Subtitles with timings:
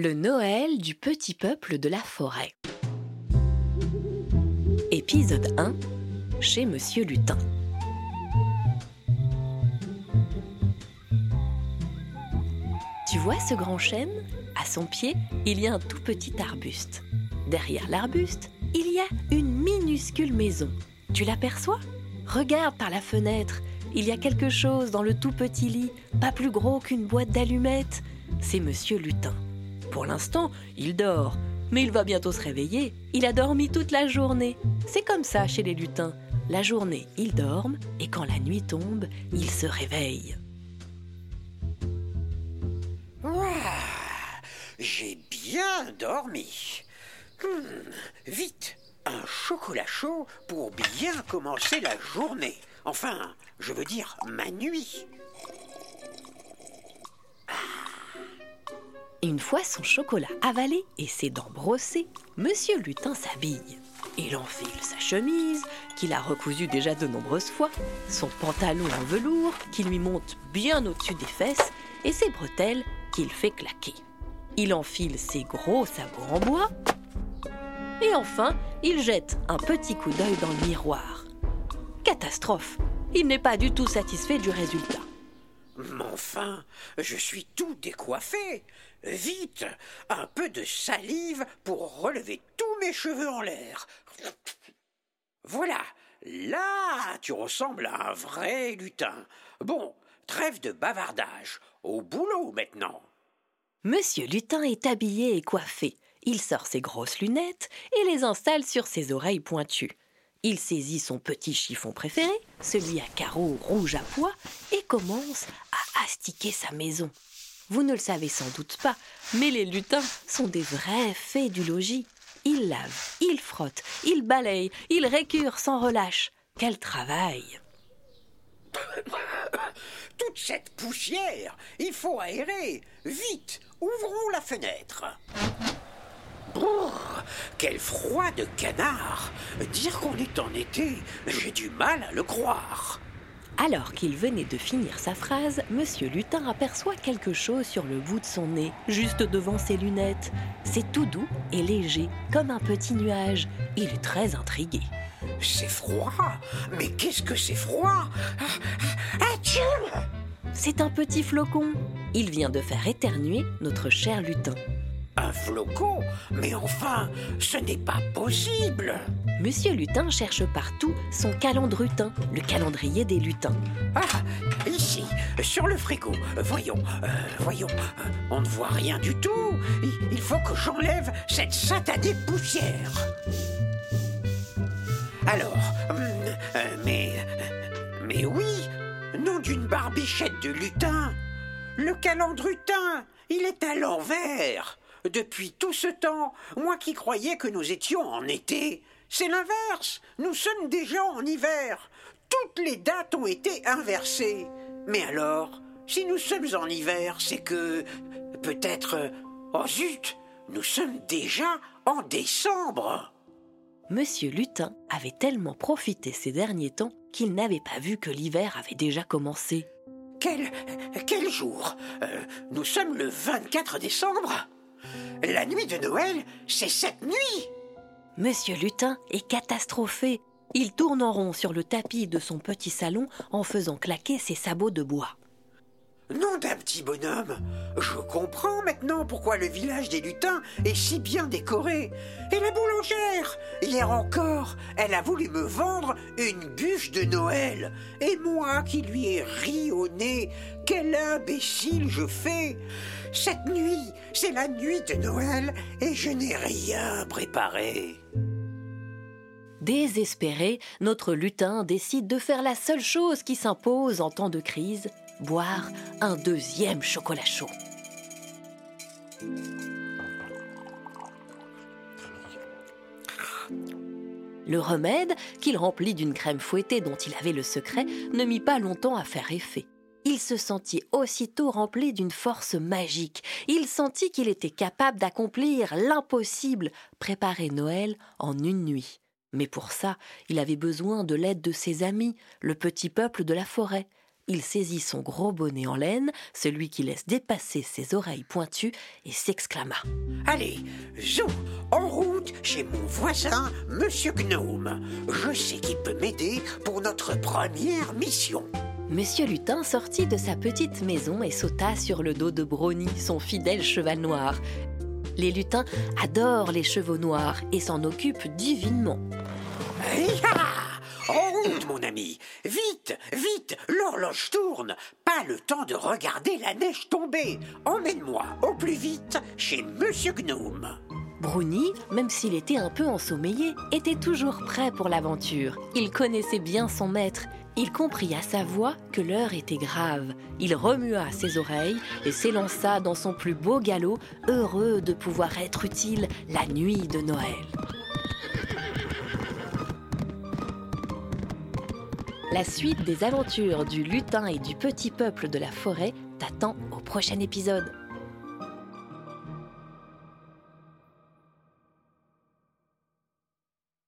[0.00, 2.54] Le Noël du petit peuple de la forêt.
[4.92, 5.74] Épisode 1
[6.40, 7.36] Chez Monsieur Lutin.
[13.10, 14.12] Tu vois ce grand chêne?
[14.54, 15.16] À son pied,
[15.46, 17.02] il y a un tout petit arbuste.
[17.50, 20.70] Derrière l'arbuste, il y a une minuscule maison.
[21.12, 21.80] Tu l'aperçois?
[22.24, 23.62] Regarde par la fenêtre.
[23.96, 25.90] Il y a quelque chose dans le tout petit lit,
[26.20, 28.04] pas plus gros qu'une boîte d'allumettes.
[28.40, 29.34] C'est Monsieur Lutin.
[29.98, 31.36] Pour l'instant, il dort,
[31.72, 32.94] mais il va bientôt se réveiller.
[33.14, 34.56] Il a dormi toute la journée.
[34.86, 36.14] C'est comme ça chez les lutins.
[36.48, 40.38] La journée, ils dorment, et quand la nuit tombe, ils se réveillent.
[44.78, 46.84] J'ai bien dormi.
[47.42, 47.90] Hmm,
[48.28, 52.54] vite, un chocolat chaud pour bien commencer la journée.
[52.84, 55.08] Enfin, je veux dire ma nuit.
[59.24, 63.78] Une fois son chocolat avalé et ses dents brossées, Monsieur Lutin s'habille.
[64.16, 65.64] Il enfile sa chemise,
[65.96, 67.68] qu'il a recousue déjà de nombreuses fois,
[68.08, 71.72] son pantalon en velours, qui lui monte bien au-dessus des fesses,
[72.04, 73.94] et ses bretelles qu'il fait claquer.
[74.56, 76.70] Il enfile ses gros sabots en bois,
[78.00, 81.24] et enfin, il jette un petit coup d'œil dans le miroir.
[82.04, 82.78] Catastrophe
[83.16, 85.00] Il n'est pas du tout satisfait du résultat.
[86.00, 86.64] Enfin,
[86.96, 88.64] je suis tout décoiffé.
[89.04, 89.64] Vite,
[90.08, 93.86] un peu de salive pour relever tous mes cheveux en l'air.
[95.44, 95.80] Voilà,
[96.22, 99.26] là, tu ressembles à un vrai lutin.
[99.60, 99.94] Bon,
[100.26, 101.60] trêve de bavardage.
[101.84, 103.02] Au boulot maintenant.
[103.84, 105.96] Monsieur Lutin est habillé et coiffé.
[106.24, 109.96] Il sort ses grosses lunettes et les installe sur ses oreilles pointues.
[110.42, 114.32] Il saisit son petit chiffon préféré, celui à carreaux rouge à pois,
[114.72, 115.46] et commence
[116.52, 117.10] sa maison.
[117.70, 118.96] Vous ne le savez sans doute pas,
[119.34, 122.06] mais les lutins sont des vrais fées du logis.
[122.44, 126.32] Ils lavent, ils frottent, ils balayent, ils récurent sans relâche.
[126.58, 127.44] Quel travail
[130.18, 132.80] Toute cette poussière, il faut aérer.
[133.04, 135.04] Vite, ouvrons la fenêtre.
[136.54, 137.22] Brrr,
[137.58, 139.30] quel froid de canard
[139.72, 140.96] Dire qu'on est en été,
[141.26, 143.00] j'ai du mal à le croire.
[143.64, 148.20] Alors qu'il venait de finir sa phrase, Monsieur Lutin aperçoit quelque chose sur le bout
[148.20, 150.32] de son nez, juste devant ses lunettes.
[150.62, 153.48] C'est tout doux et léger, comme un petit nuage.
[153.76, 154.80] Il est très intrigué.
[155.40, 156.12] C'est froid
[156.78, 158.08] Mais qu'est-ce que c'est froid?
[160.60, 161.72] C'est un petit flocon.
[162.14, 164.54] Il vient de faire éternuer notre cher lutin.
[165.18, 168.94] Un flocon Mais enfin, ce n'est pas possible
[169.40, 173.54] Monsieur Lutin cherche partout son calendrutin, le calendrier des lutins.
[173.94, 174.00] Ah,
[174.66, 175.04] ici,
[175.42, 176.12] sur le frigo.
[176.36, 177.06] Voyons, euh,
[177.38, 179.54] voyons, euh, on ne voit rien du tout.
[180.10, 182.90] Il, faut que j'enlève cette satanée poussière.
[185.26, 185.56] Alors,
[185.90, 187.12] hum, euh, mais,
[188.06, 188.68] mais oui,
[189.24, 191.12] nom d'une barbichette de lutin.
[191.76, 194.78] Le calendrutin, il est à l'envers.
[195.04, 200.00] Depuis tout ce temps, moi qui croyais que nous étions en été, c'est l'inverse.
[200.18, 201.90] Nous sommes déjà en hiver.
[202.28, 204.46] Toutes les dates ont été inversées.
[204.86, 207.84] Mais alors, si nous sommes en hiver, c'est que
[208.42, 209.10] peut-être...
[209.54, 210.18] Oh zut,
[210.50, 213.12] nous sommes déjà en décembre.
[213.90, 218.74] Monsieur Lutin avait tellement profité ces derniers temps qu'il n'avait pas vu que l'hiver avait
[218.74, 219.66] déjà commencé.
[220.20, 220.50] Quel,
[221.06, 221.76] quel jour?
[222.02, 224.48] Euh, Nous sommes le 24 décembre
[225.22, 227.48] La nuit de Noël, c'est cette nuit
[228.16, 230.20] Monsieur Lutin est catastrophé.
[230.54, 234.34] Il tourne en rond sur le tapis de son petit salon en faisant claquer ses
[234.34, 235.16] sabots de bois.
[236.10, 237.36] Nom d'un petit bonhomme
[237.78, 241.90] Je comprends maintenant pourquoi le village des lutins est si bien décoré.
[242.32, 247.74] Et la boulangère Hier encore, elle a voulu me vendre une bûche de Noël.
[248.00, 250.30] Et moi qui lui ai ri au nez,
[250.64, 252.56] quel imbécile je fais
[253.12, 255.52] Cette nuit, c'est la nuit de Noël
[255.82, 258.00] et je n'ai rien préparé.
[259.60, 264.88] Désespéré, notre lutin décide de faire la seule chose qui s'impose en temps de crise,
[265.20, 265.70] boire
[266.00, 267.50] un deuxième chocolat chaud.
[274.46, 278.58] Le remède, qu'il remplit d'une crème fouettée dont il avait le secret, ne mit pas
[278.58, 279.66] longtemps à faire effet.
[280.04, 283.22] Il se sentit aussitôt rempli d'une force magique.
[283.46, 289.00] Il sentit qu'il était capable d'accomplir l'impossible, préparer Noël en une nuit.
[289.32, 289.98] Mais pour ça,
[290.30, 293.86] il avait besoin de l'aide de ses amis, le petit peuple de la forêt.
[294.28, 298.72] Il saisit son gros bonnet en laine, celui qui laisse dépasser ses oreilles pointues,
[299.04, 299.74] et s'exclama
[300.26, 300.58] Allez,
[301.00, 301.26] zou,
[301.70, 304.80] en route chez mon voisin, Monsieur Gnome.
[305.08, 308.44] Je sais qu'il peut m'aider pour notre première mission.
[308.90, 313.18] Monsieur Lutin sortit de sa petite maison et sauta sur le dos de Brownie, son
[313.18, 314.34] fidèle cheval noir.
[315.16, 315.64] Les lutins
[316.02, 318.98] adorent les chevaux noirs et s'en occupent divinement.
[321.08, 326.88] En route, mon ami Vite, vite, l'horloge tourne Pas le temps de regarder la neige
[326.90, 330.78] tomber Emmène-moi au plus vite chez Monsieur Gnome
[331.20, 335.60] Brownie, même s'il était un peu ensommeillé, était toujours prêt pour l'aventure.
[335.74, 337.22] Il connaissait bien son maître.
[337.56, 340.14] Il comprit à sa voix que l'heure était grave.
[340.38, 345.64] Il remua ses oreilles et s'élança dans son plus beau galop, heureux de pouvoir être
[345.64, 347.34] utile la nuit de Noël.
[352.30, 356.76] La suite des aventures du lutin et du petit peuple de la forêt t'attend au
[356.76, 357.72] prochain épisode.